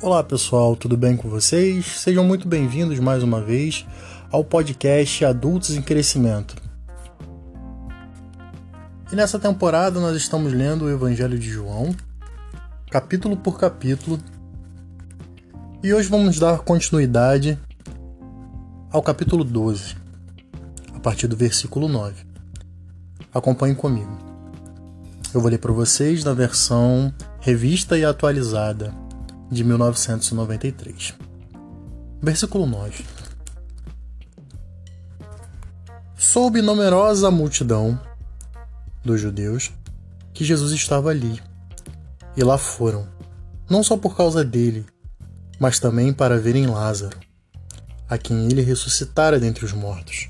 [0.00, 1.84] Olá pessoal, tudo bem com vocês?
[1.84, 3.84] Sejam muito bem-vindos mais uma vez
[4.30, 6.54] ao podcast Adultos em Crescimento.
[9.10, 11.96] E nessa temporada nós estamos lendo o Evangelho de João,
[12.88, 14.20] capítulo por capítulo,
[15.82, 17.58] e hoje vamos dar continuidade
[18.92, 19.96] ao capítulo 12,
[20.94, 22.24] a partir do versículo 9.
[23.34, 24.16] Acompanhe comigo.
[25.34, 29.07] Eu vou ler para vocês na versão revista e atualizada
[29.50, 31.14] de 1993.
[32.20, 33.04] Versículo 9.
[36.16, 37.98] Soube numerosa multidão
[39.04, 39.72] dos judeus
[40.34, 41.40] que Jesus estava ali,
[42.36, 43.08] e lá foram,
[43.68, 44.84] não só por causa dele,
[45.58, 47.16] mas também para verem Lázaro,
[48.08, 50.28] a quem ele ressuscitara dentre os mortos.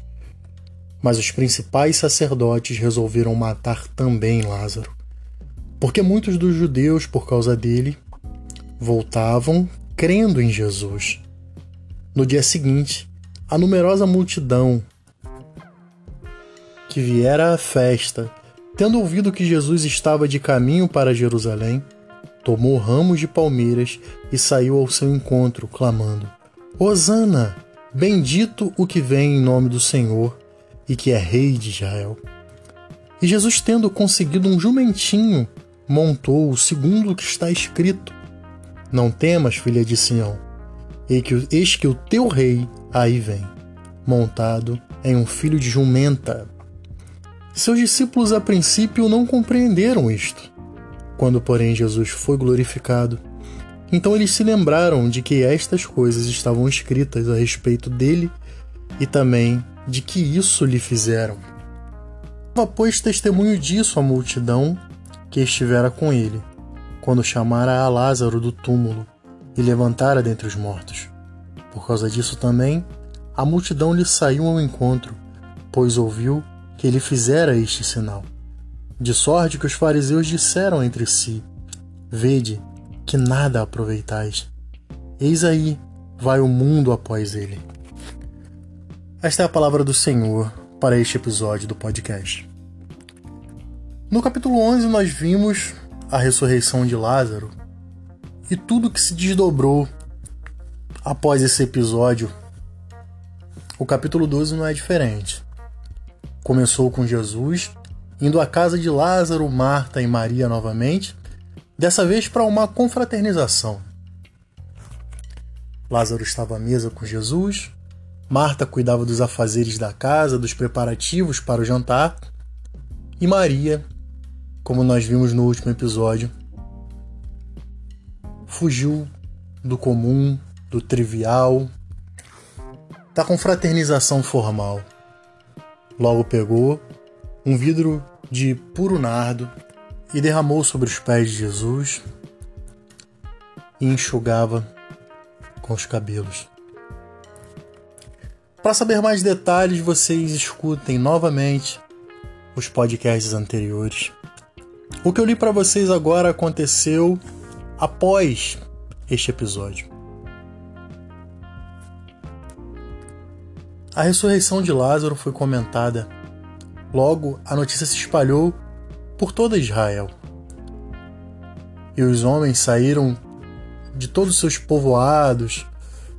[1.02, 4.90] Mas os principais sacerdotes resolveram matar também Lázaro,
[5.78, 7.98] porque muitos dos judeus, por causa dele,
[8.78, 11.20] voltavam crendo em Jesus.
[12.14, 13.08] No dia seguinte,
[13.48, 14.82] a numerosa multidão
[16.88, 18.30] que viera à festa,
[18.76, 21.82] tendo ouvido que Jesus estava de caminho para Jerusalém,
[22.44, 23.98] tomou ramos de palmeiras
[24.32, 26.30] e saiu ao seu encontro, clamando:
[26.78, 27.56] Hosana!
[27.92, 30.38] Bendito o que vem em nome do Senhor
[30.88, 32.18] e que é Rei de Israel.
[33.20, 35.48] E Jesus, tendo conseguido um jumentinho,
[35.88, 38.12] montou o segundo que está escrito:
[38.90, 40.38] não temas, filha de Sião,
[41.08, 43.46] eis que o teu rei aí vem,
[44.06, 46.48] montado em um filho de jumenta.
[47.52, 50.52] Seus discípulos a princípio não compreenderam isto.
[51.16, 53.18] Quando, porém, Jesus foi glorificado,
[53.90, 58.30] então eles se lembraram de que estas coisas estavam escritas a respeito dele
[59.00, 61.36] e também de que isso lhe fizeram.
[62.74, 64.76] Pois testemunho disso a multidão
[65.30, 66.40] que estivera com ele
[67.08, 69.06] quando chamara a Lázaro do túmulo
[69.56, 71.08] e levantara dentre os mortos.
[71.72, 72.84] Por causa disso também,
[73.34, 75.16] a multidão lhe saiu ao encontro,
[75.72, 76.44] pois ouviu
[76.76, 78.22] que ele fizera este sinal.
[79.00, 81.42] De sorte que os fariseus disseram entre si:
[82.10, 82.60] Vede,
[83.06, 84.46] que nada aproveitais.
[85.18, 85.80] Eis aí,
[86.18, 87.58] vai o mundo após ele.
[89.22, 92.46] Esta é a palavra do Senhor para este episódio do podcast.
[94.10, 95.72] No capítulo 11, nós vimos
[96.10, 97.50] a ressurreição de Lázaro
[98.50, 99.86] e tudo que se desdobrou
[101.04, 102.30] após esse episódio.
[103.78, 105.44] O capítulo 12 não é diferente.
[106.42, 107.70] Começou com Jesus
[108.20, 111.14] indo à casa de Lázaro, Marta e Maria novamente,
[111.78, 113.80] dessa vez para uma confraternização.
[115.90, 117.70] Lázaro estava à mesa com Jesus,
[118.28, 122.16] Marta cuidava dos afazeres da casa, dos preparativos para o jantar,
[123.20, 123.84] e Maria
[124.68, 126.30] como nós vimos no último episódio,
[128.46, 129.08] fugiu
[129.64, 131.66] do comum, do trivial,
[133.14, 134.82] da confraternização formal.
[135.98, 136.78] Logo pegou
[137.46, 139.50] um vidro de puro nardo
[140.12, 142.02] e derramou sobre os pés de Jesus
[143.80, 144.68] e enxugava
[145.62, 146.46] com os cabelos.
[148.62, 151.80] Para saber mais detalhes, vocês escutem novamente
[152.54, 154.12] os podcasts anteriores.
[155.04, 157.18] O que eu li para vocês agora aconteceu
[157.78, 158.58] após
[159.08, 159.88] este episódio.
[163.94, 166.08] A ressurreição de Lázaro foi comentada.
[166.92, 168.54] Logo, a notícia se espalhou
[169.16, 170.08] por toda Israel.
[171.96, 173.16] E os homens saíram
[173.94, 175.66] de todos os seus povoados,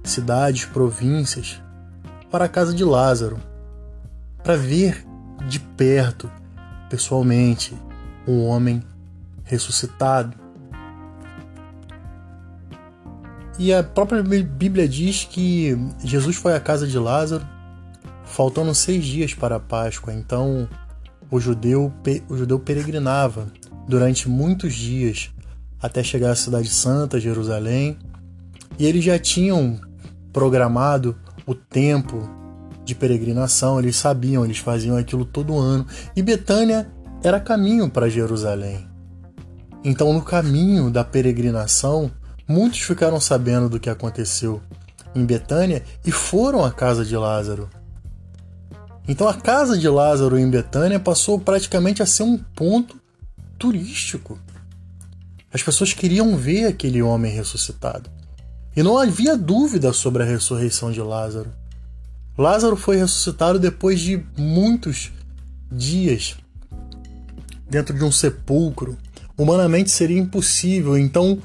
[0.03, 1.62] cidades, províncias,
[2.30, 3.40] para a casa de Lázaro,
[4.44, 5.06] para ver
[5.47, 6.30] de perto,
[6.90, 7.74] pessoalmente,
[8.28, 8.84] um homem
[9.44, 10.38] ressuscitado.
[13.57, 17.46] E a própria Bíblia diz que Jesus foi à casa de Lázaro,
[18.24, 20.13] faltando seis dias para a Páscoa.
[20.13, 20.69] Então
[21.30, 21.94] o judeu,
[22.30, 23.48] o judeu peregrinava
[23.88, 25.30] durante muitos dias
[25.81, 27.98] até chegar à Cidade Santa, Jerusalém.
[28.77, 29.80] E eles já tinham
[30.31, 32.30] programado o tempo
[32.86, 35.86] de peregrinação, eles sabiam, eles faziam aquilo todo ano.
[36.15, 36.89] E Betânia
[37.24, 38.88] era caminho para Jerusalém.
[39.83, 42.12] Então, no caminho da peregrinação,
[42.48, 44.62] muitos ficaram sabendo do que aconteceu
[45.13, 47.69] em Betânia e foram à casa de Lázaro.
[49.07, 52.98] Então, a casa de Lázaro em Betânia passou praticamente a ser um ponto
[53.57, 54.39] turístico.
[55.51, 58.10] As pessoas queriam ver aquele homem ressuscitado.
[58.75, 61.51] E não havia dúvida sobre a ressurreição de Lázaro.
[62.38, 65.12] Lázaro foi ressuscitado depois de muitos
[65.72, 66.38] dias
[67.69, 68.98] dentro de um sepulcro.
[69.38, 71.42] Humanamente seria impossível, então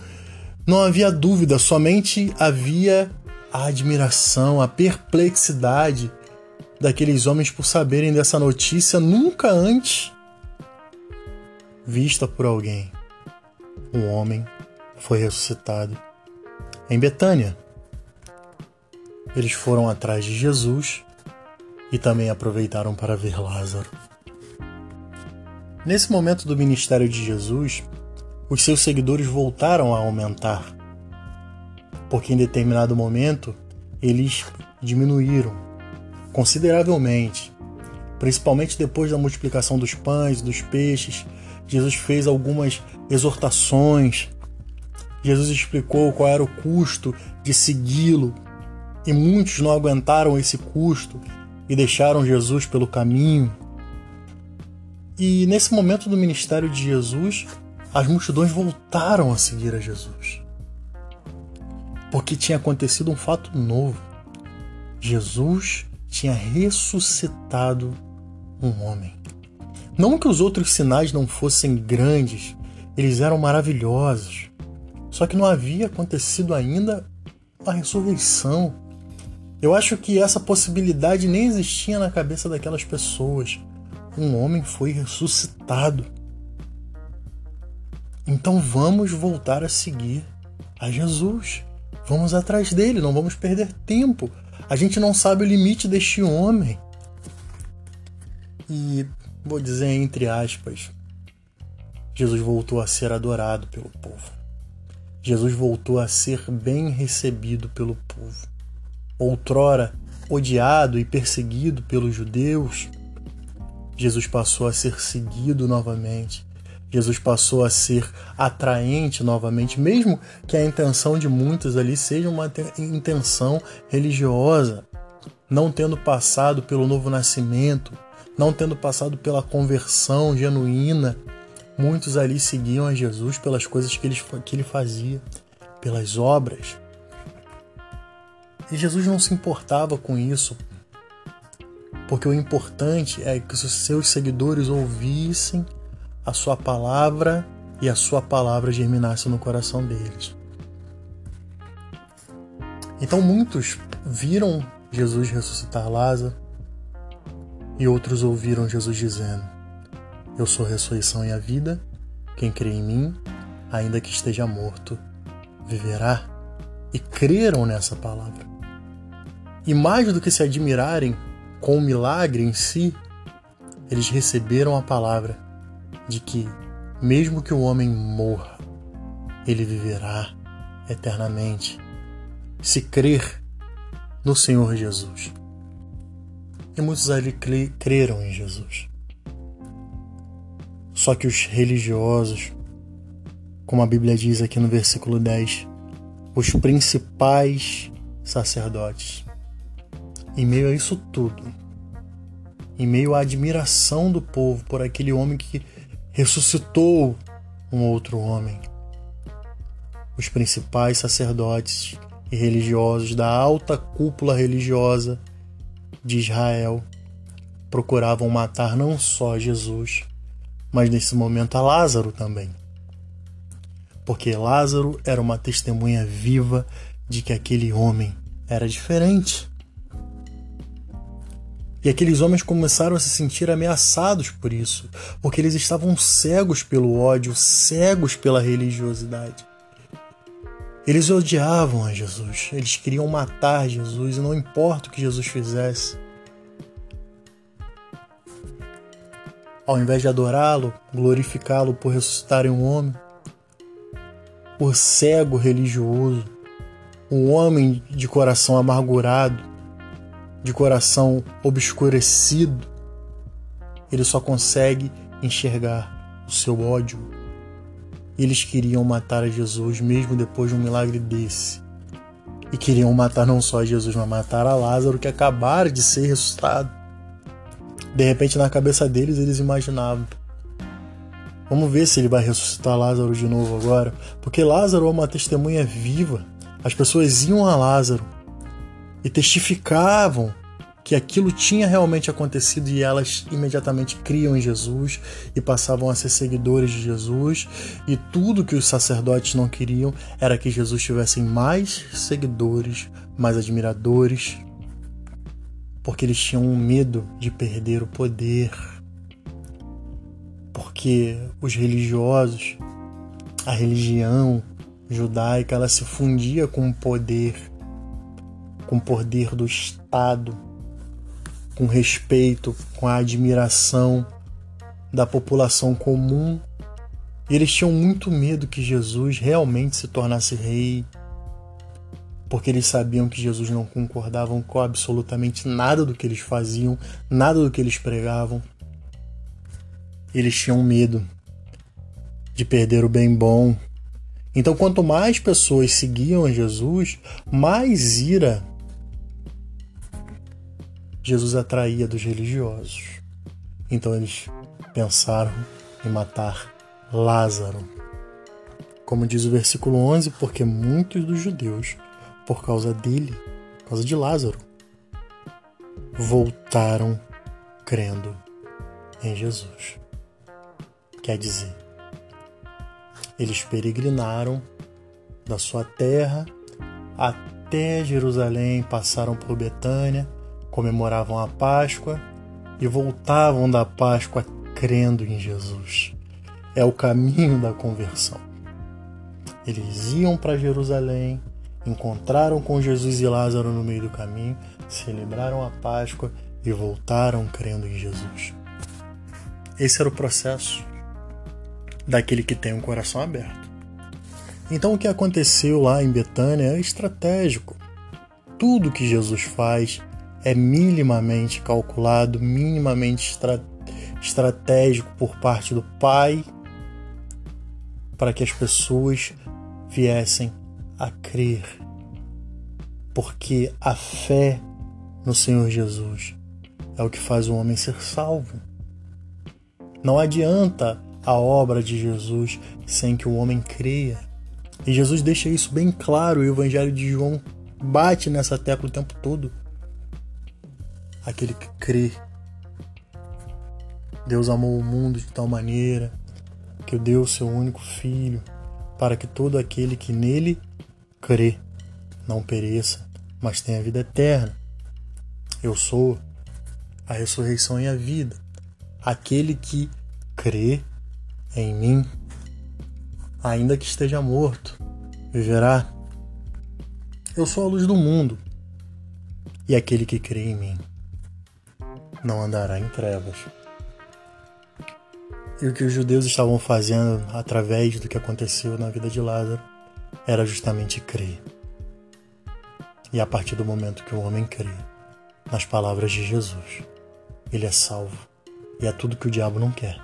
[0.67, 3.11] Não havia dúvida, somente havia
[3.53, 6.11] a admiração, a perplexidade
[6.81, 10.11] daqueles homens por saberem dessa notícia nunca antes
[11.87, 12.91] vista por alguém.
[13.93, 14.44] Um homem
[14.97, 15.97] foi ressuscitado
[16.88, 17.56] em Betânia.
[19.37, 21.05] Eles foram atrás de Jesus
[21.93, 23.91] e também aproveitaram para ver Lázaro.
[25.86, 27.82] Nesse momento do ministério de Jesus,
[28.48, 30.75] os seus seguidores voltaram a aumentar,
[32.08, 33.54] porque em determinado momento
[34.00, 34.46] eles
[34.81, 35.54] diminuíram
[36.32, 37.52] consideravelmente,
[38.19, 41.26] principalmente depois da multiplicação dos pães e dos peixes.
[41.66, 44.31] Jesus fez algumas exortações.
[45.22, 48.34] Jesus explicou qual era o custo de segui-lo,
[49.06, 51.20] e muitos não aguentaram esse custo
[51.69, 53.54] e deixaram Jesus pelo caminho.
[55.19, 57.46] E nesse momento do ministério de Jesus,
[57.93, 60.43] as multidões voltaram a seguir a Jesus.
[62.11, 64.00] Porque tinha acontecido um fato novo.
[65.00, 67.94] Jesus tinha ressuscitado
[68.61, 69.14] um homem.
[69.96, 72.56] Não que os outros sinais não fossem grandes,
[72.96, 74.50] eles eram maravilhosos.
[75.10, 77.06] Só que não havia acontecido ainda
[77.64, 78.75] a ressurreição.
[79.62, 83.60] Eu acho que essa possibilidade nem existia na cabeça daquelas pessoas.
[84.16, 86.06] Um homem foi ressuscitado.
[88.26, 90.25] Então vamos voltar a seguir
[90.78, 91.64] a Jesus.
[92.06, 94.31] Vamos atrás dele, não vamos perder tempo.
[94.69, 96.78] A gente não sabe o limite deste homem.
[98.69, 99.06] E
[99.44, 100.90] vou dizer entre aspas,
[102.14, 104.32] Jesus voltou a ser adorado pelo povo.
[105.22, 108.46] Jesus voltou a ser bem recebido pelo povo.
[109.19, 109.94] Outrora
[110.28, 112.88] odiado e perseguido pelos judeus,
[113.96, 116.44] Jesus passou a ser seguido novamente.
[116.91, 118.08] Jesus passou a ser
[118.38, 124.85] atraente novamente, mesmo que a intenção de muitos ali seja uma intenção religiosa,
[125.50, 127.93] não tendo passado pelo novo nascimento,
[128.38, 131.17] não tendo passado pela conversão genuína.
[131.76, 135.20] Muitos ali seguiam a Jesus pelas coisas que ele, que ele fazia,
[135.81, 136.76] pelas obras.
[138.70, 140.56] E Jesus não se importava com isso,
[142.09, 145.65] porque o importante é que os seus seguidores ouvissem
[146.25, 147.47] a sua palavra
[147.81, 150.35] e a sua palavra germinasse no coração deles.
[153.01, 156.35] Então muitos viram Jesus ressuscitar Lázaro
[157.79, 159.43] e outros ouviram Jesus dizendo:
[160.39, 161.81] Eu sou a ressurreição e a vida,
[162.37, 163.15] quem crê em mim,
[163.71, 164.99] ainda que esteja morto,
[165.67, 166.31] viverá.
[166.93, 168.47] E creram nessa palavra.
[169.67, 171.17] E mais do que se admirarem
[171.64, 172.94] com o milagre em si,
[173.90, 175.38] eles receberam a palavra
[176.06, 176.46] de que,
[177.00, 178.58] mesmo que o homem morra,
[179.46, 180.28] ele viverá
[180.90, 181.81] eternamente,
[182.61, 183.43] se crer
[184.22, 185.32] no Senhor Jesus.
[186.76, 188.87] E muitos ali creram em Jesus.
[190.93, 192.52] Só que os religiosos,
[193.64, 195.67] como a Bíblia diz aqui no versículo 10,
[196.34, 197.90] os principais
[198.22, 199.25] sacerdotes,
[200.36, 201.42] em meio a isso tudo,
[202.78, 205.62] em meio à admiração do povo por aquele homem que
[206.12, 207.17] ressuscitou
[207.72, 208.58] um outro homem.
[210.17, 211.98] Os principais sacerdotes
[212.31, 215.19] e religiosos da alta cúpula religiosa
[216.05, 216.82] de Israel
[217.70, 220.05] procuravam matar não só Jesus,
[220.70, 222.50] mas nesse momento a Lázaro também.
[224.05, 226.67] Porque Lázaro era uma testemunha viva
[227.08, 228.14] de que aquele homem
[228.46, 229.48] era diferente.
[231.84, 234.88] E aqueles homens começaram a se sentir ameaçados por isso,
[235.20, 239.46] porque eles estavam cegos pelo ódio, cegos pela religiosidade.
[240.86, 245.98] Eles odiavam a Jesus, eles queriam matar Jesus, e não importa o que Jesus fizesse.
[249.67, 252.94] Ao invés de adorá-lo, glorificá-lo por ressuscitarem um homem,
[254.58, 256.24] o cego religioso,
[257.10, 259.54] um homem de coração amargurado,
[260.44, 262.69] de coração obscurecido,
[263.91, 266.98] ele só consegue enxergar o seu ódio.
[268.19, 271.63] Eles queriam matar a Jesus mesmo depois de um milagre desse.
[272.53, 276.70] E queriam matar não só Jesus, mas matar a Lázaro que acabara de ser ressuscitado.
[277.96, 280.06] De repente, na cabeça deles, eles imaginavam:
[281.48, 283.94] Vamos ver se ele vai ressuscitar Lázaro de novo agora.
[284.20, 286.24] Porque Lázaro é uma testemunha viva.
[286.63, 288.05] As pessoas iam a Lázaro
[289.05, 290.34] e testificavam
[290.84, 295.01] que aquilo tinha realmente acontecido e elas imediatamente criam em Jesus
[295.34, 297.49] e passavam a ser seguidores de Jesus.
[297.89, 304.37] E tudo que os sacerdotes não queriam era que Jesus tivesse mais seguidores, mais admiradores,
[305.82, 308.51] porque eles tinham um medo de perder o poder.
[310.53, 312.58] Porque os religiosos,
[313.46, 314.43] a religião
[314.89, 317.34] judaica, ela se fundia com o poder,
[318.67, 320.37] com o poder do Estado
[321.55, 324.06] com respeito, com a admiração
[324.93, 326.41] da população comum.
[327.29, 330.85] E eles tinham muito medo que Jesus realmente se tornasse rei,
[332.29, 336.79] porque eles sabiam que Jesus não concordava com absolutamente nada do que eles faziam,
[337.09, 338.43] nada do que eles pregavam.
[340.15, 341.05] Eles tinham medo
[342.35, 343.56] de perder o bem bom.
[344.35, 346.99] Então, quanto mais pessoas seguiam a Jesus,
[347.31, 348.44] mais ira
[351.06, 353.03] Jesus atraía dos religiosos.
[353.70, 354.27] Então eles
[354.73, 355.34] pensaram
[355.84, 356.51] em matar
[356.91, 357.69] Lázaro.
[358.87, 361.77] Como diz o versículo 11, porque muitos dos judeus,
[362.27, 363.15] por causa dele,
[363.58, 364.39] por causa de Lázaro,
[365.93, 366.99] voltaram
[367.67, 368.17] crendo
[369.03, 369.79] em Jesus.
[371.03, 371.55] Quer dizer,
[373.19, 374.41] eles peregrinaram
[375.27, 376.25] da sua terra
[376.96, 380.14] até Jerusalém, passaram por Betânia
[380.55, 382.01] comemoravam a Páscoa
[382.61, 385.93] e voltavam da Páscoa crendo em Jesus.
[386.55, 388.20] É o caminho da conversão.
[389.44, 391.20] Eles iam para Jerusalém,
[391.67, 396.13] encontraram com Jesus e Lázaro no meio do caminho, celebraram a Páscoa
[396.44, 398.32] e voltaram crendo em Jesus.
[399.58, 400.65] Esse era o processo
[401.84, 403.51] daquele que tem um coração aberto.
[404.49, 407.56] Então o que aconteceu lá em Betânia é estratégico.
[408.39, 409.82] Tudo que Jesus faz
[410.24, 413.44] é minimamente calculado, minimamente estra
[414.00, 416.24] estratégico por parte do Pai
[417.96, 419.12] para que as pessoas
[419.69, 420.32] viessem
[420.78, 421.44] a crer.
[422.94, 424.40] Porque a fé
[425.04, 426.14] no Senhor Jesus
[426.76, 428.40] é o que faz o homem ser salvo.
[429.82, 433.98] Não adianta a obra de Jesus sem que o homem creia.
[434.66, 437.20] E Jesus deixa isso bem claro, o Evangelho de João
[437.62, 439.31] bate nessa tecla o tempo todo
[441.05, 441.93] aquele que crê.
[444.06, 445.93] Deus amou o mundo de tal maneira
[446.67, 448.23] que deu o seu único filho,
[448.79, 450.41] para que todo aquele que nele
[451.01, 451.39] crê
[452.08, 452.89] não pereça,
[453.20, 454.34] mas tenha vida eterna.
[455.43, 455.99] Eu sou
[456.87, 458.17] a ressurreição e a vida.
[458.82, 459.70] Aquele que
[460.17, 460.63] crê
[461.37, 461.87] em mim,
[463.23, 464.58] ainda que esteja morto,
[465.13, 465.70] viverá.
[467.17, 468.19] Eu sou a luz do mundo,
[469.46, 470.58] e aquele que crê em mim
[472.05, 473.17] não andará em trevas.
[475.41, 479.41] E o que os judeus estavam fazendo através do que aconteceu na vida de Lázaro
[480.06, 481.20] era justamente crer.
[482.93, 484.55] E a partir do momento que o homem crê
[485.31, 486.63] nas palavras de Jesus,
[487.32, 488.06] ele é salvo.
[488.61, 489.77] E é tudo que o diabo não quer.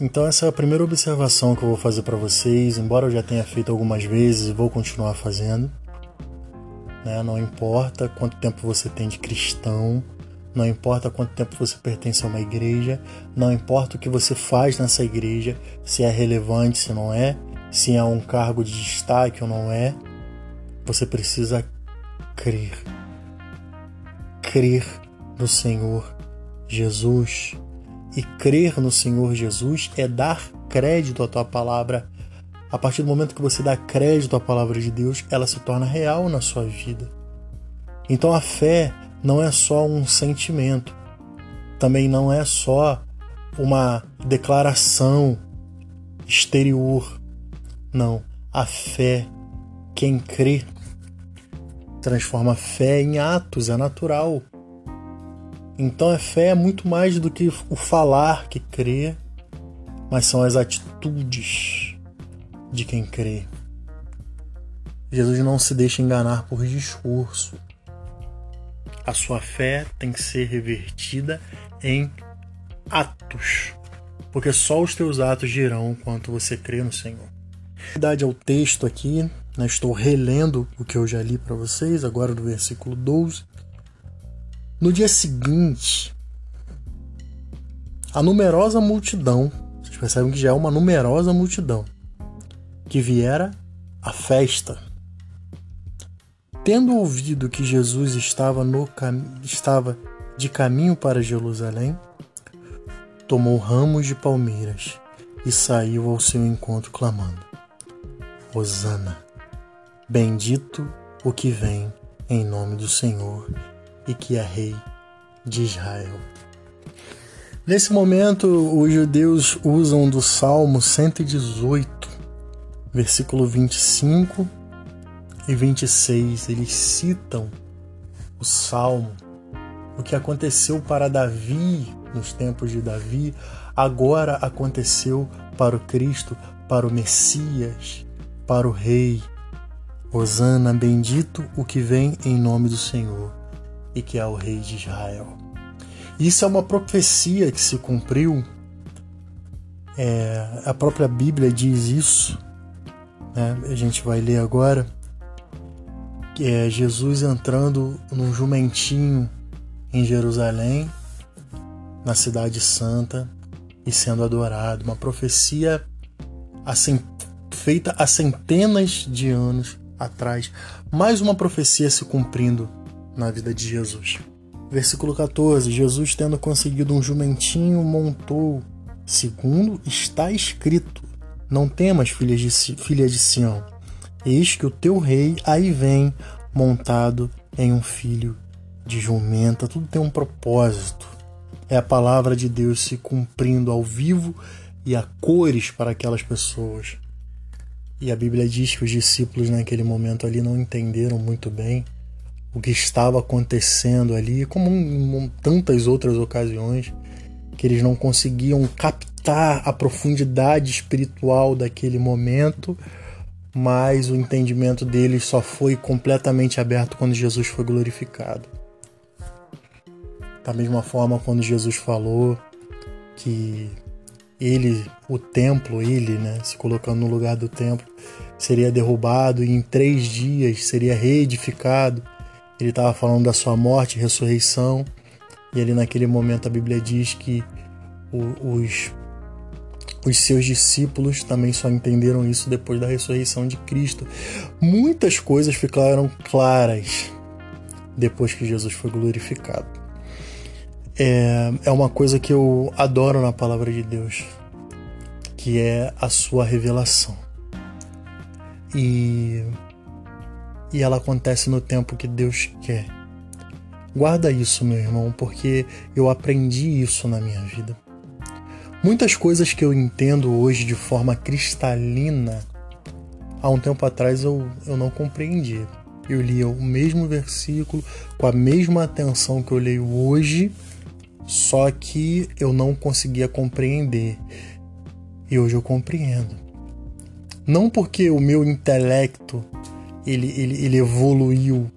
[0.00, 3.22] Então essa é a primeira observação que eu vou fazer para vocês, embora eu já
[3.22, 5.70] tenha feito algumas vezes e vou continuar fazendo.
[7.04, 7.22] Né?
[7.22, 10.02] Não importa quanto tempo você tem de cristão,
[10.54, 13.00] não importa quanto tempo você pertence a uma igreja,
[13.34, 17.36] não importa o que você faz nessa igreja, se é relevante, se não é,
[17.70, 19.94] se é um cargo de destaque ou não é,
[20.86, 21.64] você precisa
[22.36, 22.72] crer.
[24.42, 24.86] Crer
[25.38, 26.14] no Senhor
[26.68, 27.56] Jesus.
[28.16, 32.08] E crer no Senhor Jesus é dar crédito à tua palavra
[32.74, 35.86] a partir do momento que você dá crédito à palavra de Deus, ela se torna
[35.86, 37.08] real na sua vida.
[38.10, 40.92] Então a fé não é só um sentimento,
[41.78, 43.00] também não é só
[43.56, 45.38] uma declaração
[46.26, 47.20] exterior.
[47.92, 49.24] Não, a fé,
[49.94, 50.64] quem crê,
[52.02, 54.42] transforma a fé em atos, é natural.
[55.78, 59.14] Então a fé é muito mais do que o falar que crê,
[60.10, 61.93] mas são as atitudes
[62.74, 63.46] de quem crê.
[65.10, 67.56] Jesus não se deixa enganar por discurso.
[69.06, 71.40] A sua fé tem que ser revertida
[71.82, 72.10] em
[72.90, 73.72] atos,
[74.32, 77.28] porque só os teus atos dirão quanto você crê no Senhor.
[77.92, 82.34] Verdade ao texto aqui, né, estou relendo o que eu já li para vocês, agora
[82.34, 83.44] do versículo 12.
[84.80, 86.12] No dia seguinte,
[88.12, 89.52] a numerosa multidão,
[89.82, 91.84] vocês percebem que já é uma numerosa multidão,
[92.94, 93.50] que viera
[94.00, 94.78] a festa.
[96.62, 98.88] Tendo ouvido que Jesus estava, no
[99.42, 99.98] estava
[100.38, 101.98] de caminho para Jerusalém,
[103.26, 104.96] tomou ramos de palmeiras
[105.44, 107.44] e saiu ao seu encontro clamando:
[108.54, 109.18] Hosana,
[110.08, 110.88] bendito
[111.24, 111.92] o que vem
[112.30, 113.52] em nome do Senhor
[114.06, 114.76] e que é rei
[115.44, 116.14] de Israel.
[117.66, 122.13] Nesse momento, os judeus usam do Salmo 118,
[122.94, 124.48] versículo 25
[125.48, 126.48] e 26.
[126.48, 127.50] Eles citam
[128.38, 129.10] o Salmo,
[129.98, 133.34] o que aconteceu para Davi nos tempos de Davi,
[133.74, 136.36] agora aconteceu para o Cristo,
[136.68, 138.06] para o Messias,
[138.46, 139.22] para o Rei.
[140.12, 143.34] Hosana, bendito o que vem em nome do Senhor
[143.96, 145.36] e que é o Rei de Israel.
[146.20, 148.44] Isso é uma profecia que se cumpriu.
[149.98, 152.38] É, a própria Bíblia diz isso.
[153.34, 153.56] Né?
[153.70, 154.86] A gente vai ler agora.
[156.34, 159.30] Que é Jesus entrando num jumentinho
[159.92, 160.90] em Jerusalém
[162.04, 163.30] na Cidade Santa
[163.86, 164.84] e sendo adorado.
[164.84, 165.84] Uma profecia
[166.64, 167.00] assim,
[167.52, 170.50] feita há centenas de anos atrás.
[170.90, 172.68] Mais uma profecia se cumprindo
[173.16, 174.18] na vida de Jesus.
[174.70, 178.62] Versículo 14: Jesus, tendo conseguido um jumentinho, montou,
[179.06, 181.03] segundo está escrito:
[181.50, 183.64] Não temas, filha de, filha de Sião,
[184.24, 186.12] eis que o teu rei aí vem,
[186.52, 188.36] montado em um filho
[188.86, 189.68] de jumenta.
[189.68, 191.14] Tudo tem um propósito
[191.68, 194.34] é a palavra de Deus se cumprindo ao vivo
[194.84, 196.98] e a cores para aquelas pessoas.
[198.00, 201.84] E a Bíblia diz que os discípulos naquele momento ali não entenderam muito bem
[202.52, 206.92] o que estava acontecendo ali, como em tantas outras ocasiões,
[207.56, 212.76] que eles não conseguiam captar a profundidade espiritual daquele momento,
[213.54, 218.48] mas o entendimento deles só foi completamente aberto quando Jesus foi glorificado.
[220.44, 222.36] Da mesma forma, quando Jesus falou
[223.16, 223.70] que
[224.40, 227.86] ele, o templo, ele, né, se colocando no lugar do templo,
[228.36, 232.02] seria derrubado e em três dias seria reedificado.
[232.60, 234.84] Ele estava falando da sua morte e ressurreição.
[235.54, 237.42] E ali naquele momento a Bíblia diz que
[238.12, 238.92] os,
[240.04, 244.06] os seus discípulos também só entenderam isso depois da ressurreição de Cristo.
[244.60, 247.10] Muitas coisas ficaram claras
[247.96, 249.84] depois que Jesus foi glorificado
[250.98, 254.24] é, é uma coisa que eu adoro na palavra de Deus,
[255.36, 257.16] que é a sua revelação.
[258.74, 259.44] E,
[260.72, 262.86] e ela acontece no tempo que Deus quer.
[263.94, 267.76] Guarda isso, meu irmão, porque eu aprendi isso na minha vida.
[268.84, 272.46] Muitas coisas que eu entendo hoje de forma cristalina,
[273.40, 275.66] há um tempo atrás eu, eu não compreendia.
[276.06, 277.82] Eu lia o mesmo versículo
[278.18, 280.52] com a mesma atenção que eu leio hoje
[281.24, 284.18] só que eu não conseguia compreender.
[285.30, 286.36] E hoje eu compreendo.
[287.46, 289.42] Não porque o meu intelecto
[290.06, 291.70] ele, ele, ele evoluiu,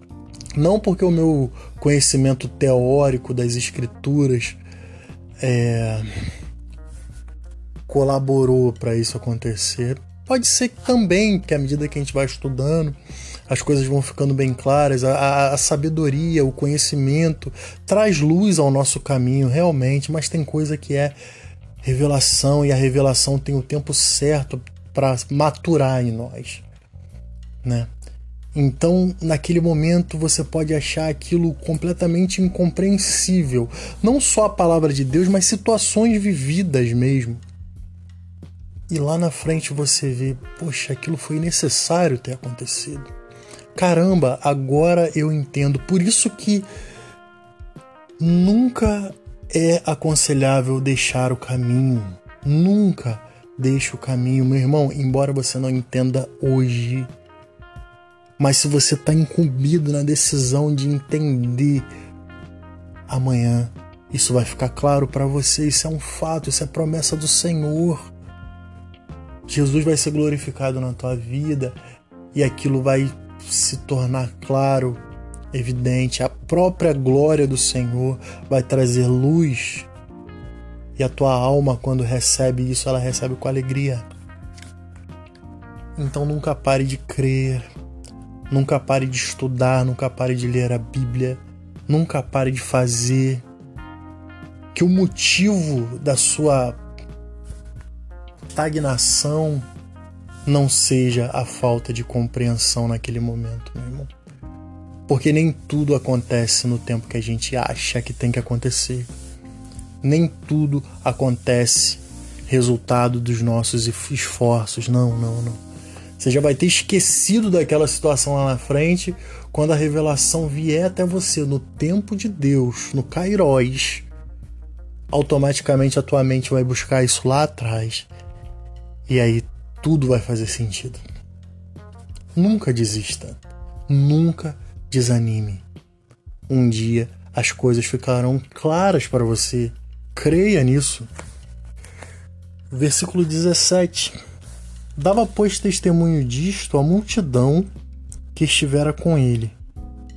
[0.57, 4.57] não porque o meu conhecimento teórico das escrituras
[5.41, 6.01] é,
[7.87, 9.97] colaborou para isso acontecer.
[10.25, 12.93] Pode ser também que à medida que a gente vai estudando,
[13.49, 17.51] as coisas vão ficando bem claras, a, a, sabedoria, o conhecimento
[17.85, 21.13] traz luz ao nosso caminho, realmente, mas tem coisa que é
[21.77, 24.61] revelação e a revelação tem o tempo certo
[24.93, 26.61] para maturar em nós,
[27.63, 27.87] né?
[28.53, 33.69] Então, naquele momento, você pode achar aquilo completamente incompreensível.
[34.01, 37.37] Não só a palavra de Deus, mas situações vividas mesmo.
[38.89, 43.17] E lá na frente você vê, poxa, aquilo foi necessário ter acontecido
[43.77, 45.79] caramba, agora eu entendo.
[45.79, 46.65] Por isso que
[48.19, 49.13] nunca
[49.53, 52.03] é aconselhável deixar o caminho.
[52.43, 53.21] Nunca
[53.57, 57.07] deixe o caminho, meu irmão, embora você não entenda hoje.
[58.39, 61.83] Mas se você está incumbido na decisão de entender
[63.07, 63.69] amanhã,
[64.11, 65.67] isso vai ficar claro para você.
[65.67, 68.16] Isso é um fato, isso é promessa do Senhor.
[69.47, 71.73] Jesus vai ser glorificado na tua vida
[72.35, 74.97] e aquilo vai se tornar claro,
[75.53, 79.87] evidente, a própria glória do Senhor vai trazer luz.
[80.99, 84.03] E a tua alma, quando recebe isso, ela recebe com alegria.
[85.97, 87.63] Então nunca pare de crer,
[88.51, 91.37] nunca pare de estudar, nunca pare de ler a Bíblia,
[91.87, 93.41] nunca pare de fazer.
[94.73, 96.75] Que o motivo da sua
[98.57, 99.61] estagnação,
[100.43, 104.07] não seja a falta de compreensão naquele momento, meu irmão.
[105.07, 109.05] Porque nem tudo acontece no tempo que a gente acha que tem que acontecer.
[110.01, 111.99] Nem tudo acontece
[112.47, 114.87] resultado dos nossos esforços.
[114.87, 115.53] Não, não, não.
[116.17, 119.15] Você já vai ter esquecido daquela situação lá na frente
[119.51, 124.01] quando a revelação vier até você no tempo de Deus, no Kairos.
[125.11, 128.07] Automaticamente a tua mente vai buscar isso lá atrás.
[129.09, 129.43] E aí
[129.81, 130.99] tudo vai fazer sentido.
[132.35, 133.37] Nunca desista.
[133.89, 134.57] Nunca
[134.89, 135.63] desanime.
[136.49, 139.71] Um dia as coisas ficarão claras para você.
[140.15, 141.07] Creia nisso.
[142.71, 144.13] Versículo 17.
[144.97, 147.63] Dava, pois, testemunho disto a multidão
[148.33, 149.51] que estivera com ele,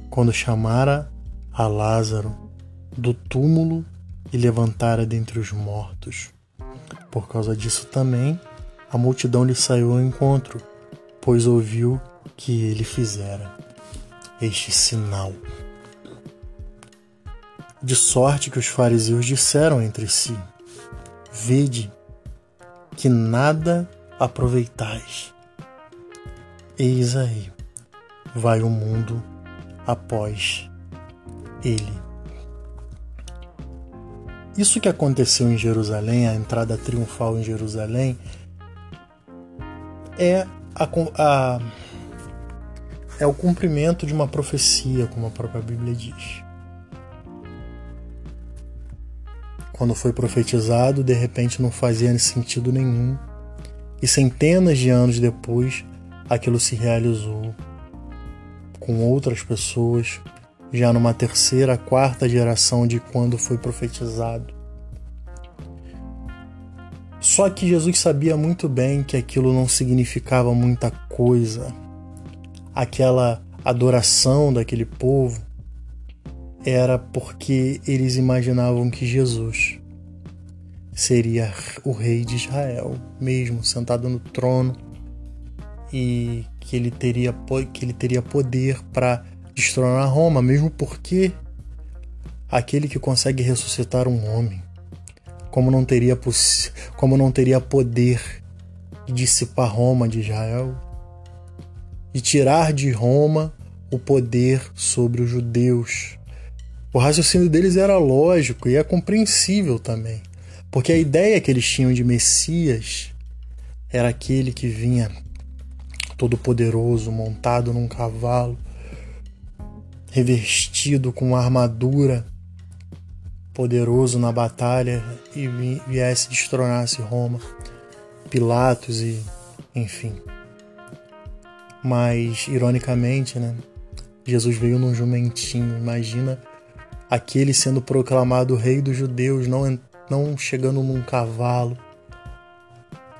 [0.08, 1.12] quando chamara
[1.52, 2.34] a Lázaro
[2.96, 3.84] do túmulo
[4.32, 6.30] e levantara dentre os mortos.
[7.10, 8.40] Por causa disso também,
[8.90, 10.60] a multidão lhe saiu ao encontro,
[11.20, 12.00] pois ouviu
[12.36, 13.54] que ele fizera
[14.40, 15.32] este sinal.
[17.82, 20.36] De sorte que os fariseus disseram entre si:
[21.32, 21.90] Vede
[22.96, 25.32] que nada aproveitais.
[26.78, 27.50] Eis aí,
[28.34, 29.22] vai o mundo
[29.86, 30.68] após
[31.64, 32.00] ele.
[34.56, 38.18] Isso que aconteceu em Jerusalém, a entrada triunfal em Jerusalém,
[40.20, 41.60] é a, a
[43.18, 46.42] é o cumprimento de uma profecia, como a própria Bíblia diz.
[49.72, 53.18] Quando foi profetizado, de repente não fazia sentido nenhum,
[54.00, 55.84] e centenas de anos depois,
[56.28, 57.54] aquilo se realizou
[58.78, 60.20] com outras pessoas,
[60.72, 64.59] já numa terceira, quarta geração de quando foi profetizado.
[67.30, 71.72] Só que Jesus sabia muito bem que aquilo não significava muita coisa.
[72.74, 75.40] Aquela adoração daquele povo
[76.66, 79.78] era porque eles imaginavam que Jesus
[80.92, 84.76] seria o rei de Israel, mesmo sentado no trono,
[85.92, 87.32] e que ele teria,
[87.72, 91.30] que ele teria poder para destronar Roma, mesmo porque
[92.50, 94.60] aquele que consegue ressuscitar um homem,
[95.50, 96.18] como não teria,
[96.96, 98.20] como não teria poder
[99.06, 100.74] de dissipar Roma de Israel,
[102.14, 103.52] e tirar de Roma
[103.90, 106.18] o poder sobre os judeus.
[106.92, 110.22] O raciocínio deles era lógico e é compreensível também,
[110.70, 113.12] porque a ideia que eles tinham de Messias
[113.88, 115.10] era aquele que vinha
[116.16, 118.58] todo poderoso, montado num cavalo,
[120.10, 122.26] revestido com armadura,
[123.52, 125.02] poderoso na batalha
[125.34, 125.46] e
[125.86, 127.40] viesse destronasse Roma,
[128.28, 129.20] Pilatos e
[129.74, 130.14] enfim.
[131.82, 133.54] Mas, ironicamente, né?
[134.24, 135.78] Jesus veio num jumentinho.
[135.78, 136.40] Imagina
[137.10, 141.76] aquele sendo proclamado rei dos judeus, não, não chegando num cavalo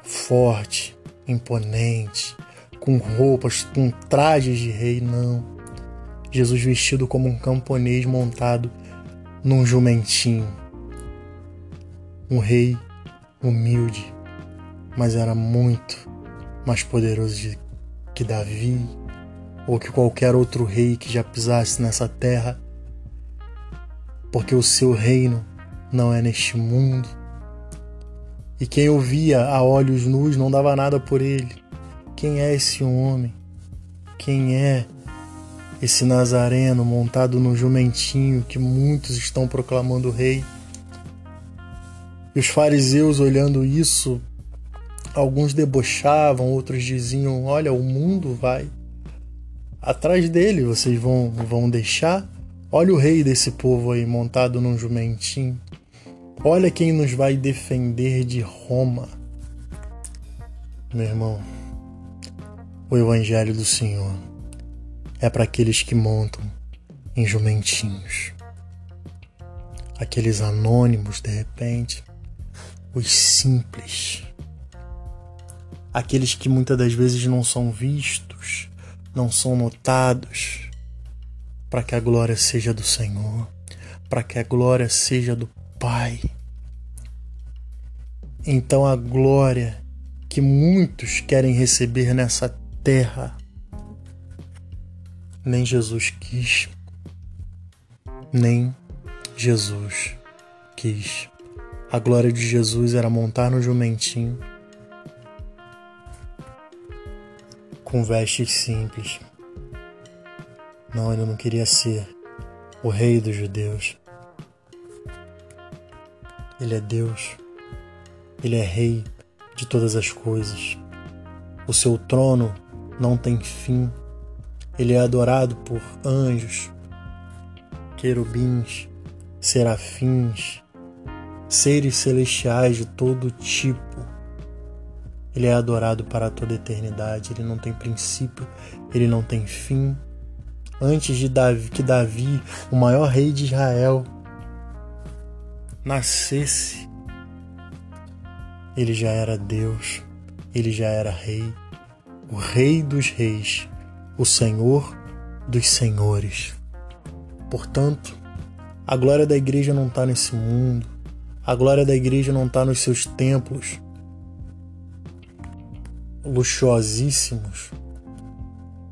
[0.03, 2.37] forte, imponente,
[2.81, 5.59] com roupas, com trajes de rei, não.
[6.31, 8.71] Jesus vestido como um camponês montado
[9.43, 10.47] num jumentinho.
[12.31, 12.77] Um rei
[13.43, 14.15] humilde,
[14.97, 16.09] mas era muito
[16.67, 17.59] mais poderoso de
[18.15, 18.79] que Davi
[19.67, 22.61] ou que qualquer outro rei que já pisasse nessa terra,
[24.31, 25.45] porque o seu reino
[25.93, 27.09] não é neste mundo.
[28.61, 31.63] E quem o via a olhos nus não dava nada por ele.
[32.15, 33.35] Quem é esse homem?
[34.19, 34.87] Quem é
[35.83, 40.45] esse nazareno montado num jumentinho que muitos estão proclamando rei?
[42.35, 44.21] E os fariseus olhando isso
[45.15, 48.69] Alguns debochavam, outros diziam: Olha, o mundo vai
[49.83, 52.29] atrás dele, vocês vão, vão deixar?
[52.71, 55.61] Olha o rei desse povo aí montado num jumentinho.
[56.45, 59.09] Olha quem nos vai defender de Roma.
[60.95, 61.41] Meu irmão,
[62.89, 64.15] o Evangelho do Senhor
[65.21, 66.43] é para aqueles que montam
[67.15, 68.33] em jumentinhos.
[69.99, 72.03] Aqueles anônimos, de repente,
[72.95, 74.25] os simples
[75.93, 78.69] aqueles que muitas das vezes não são vistos,
[79.15, 80.71] não são notados,
[81.69, 83.49] para que a glória seja do Senhor,
[84.09, 86.21] para que a glória seja do Pai.
[88.47, 89.83] Então a glória
[90.29, 92.49] que muitos querem receber nessa
[92.83, 93.37] terra,
[95.45, 96.69] nem Jesus quis,
[98.33, 98.75] nem
[99.37, 100.15] Jesus
[100.77, 101.29] quis.
[101.91, 104.39] A glória de Jesus era montar no jumentinho
[107.83, 109.19] com vestes simples.
[110.95, 112.09] Não, ele não queria ser
[112.83, 113.97] o rei dos judeus.
[116.61, 117.37] Ele é Deus.
[118.45, 119.03] Ele é rei
[119.57, 120.79] de todas as coisas.
[121.67, 122.55] O seu trono
[123.01, 123.91] não tem fim.
[124.81, 126.73] Ele é adorado por anjos,
[127.99, 128.89] querubins,
[129.39, 130.63] serafins,
[131.51, 133.77] seres celestiais de todo tipo.
[135.37, 138.49] Ele é adorado para toda eternidade, ele não tem princípio,
[138.95, 139.95] ele não tem fim.
[140.81, 144.03] Antes de Davi, que Davi, o maior rei de Israel,
[145.85, 146.89] nascesse,
[148.75, 150.03] ele já era Deus,
[150.55, 151.53] ele já era rei,
[152.31, 153.69] o rei dos reis,
[154.21, 154.95] o Senhor
[155.49, 156.55] dos senhores.
[157.51, 158.15] Portanto,
[158.87, 160.87] a glória da igreja não está nesse mundo,
[161.43, 163.81] a glória da igreja não está nos seus templos
[166.23, 167.71] luxuosíssimos,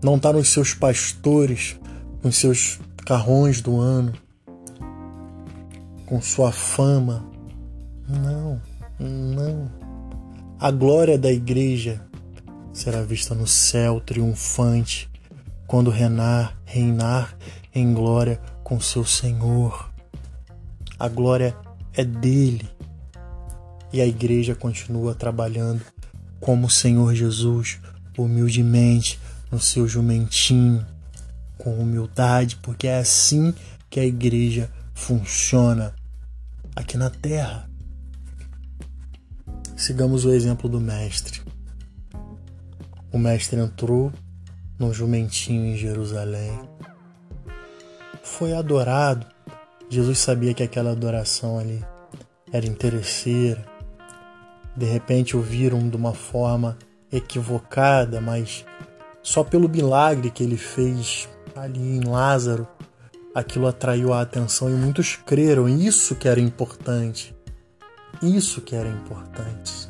[0.02, 1.78] não está nos seus pastores,
[2.24, 4.14] nos seus carrões do ano,
[6.06, 7.22] com sua fama.
[8.08, 8.62] Não,
[8.98, 9.70] não.
[10.58, 12.00] A glória da igreja
[12.72, 15.07] será vista no céu triunfante,
[15.68, 17.37] quando reinar, reinar
[17.74, 19.92] em glória com seu Senhor.
[20.98, 21.54] A glória
[21.92, 22.66] é dele.
[23.92, 25.83] E a igreja continua trabalhando
[26.40, 27.78] como o Senhor Jesus,
[28.16, 29.20] humildemente,
[29.52, 30.87] no seu jumentinho,
[31.59, 33.54] com humildade, porque é assim
[33.90, 35.94] que a igreja funciona
[36.74, 37.68] aqui na terra.
[39.76, 41.42] Sigamos o exemplo do Mestre.
[43.12, 44.11] O Mestre entrou
[44.78, 46.58] num jumentinho em Jerusalém,
[48.22, 49.26] foi adorado.
[49.88, 51.84] Jesus sabia que aquela adoração ali
[52.52, 53.64] era interesseira.
[54.76, 56.78] De repente o viram de uma forma
[57.10, 58.64] equivocada, mas
[59.22, 62.68] só pelo milagre que ele fez ali em Lázaro,
[63.34, 65.68] aquilo atraiu a atenção e muitos creram.
[65.68, 67.34] Isso que era importante.
[68.22, 69.88] Isso que era importante.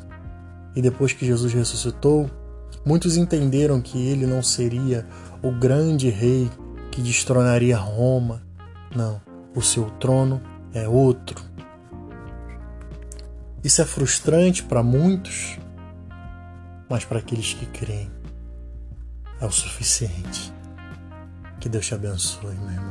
[0.75, 2.29] E depois que Jesus ressuscitou,
[2.85, 5.07] muitos entenderam que ele não seria
[5.41, 6.49] o grande rei
[6.91, 8.41] que destronaria Roma.
[8.95, 9.21] Não,
[9.55, 10.41] o seu trono
[10.73, 11.41] é outro.
[13.63, 15.57] Isso é frustrante para muitos,
[16.89, 18.09] mas para aqueles que creem
[19.41, 20.53] é o suficiente.
[21.59, 22.88] Que Deus te abençoe, meu irmão.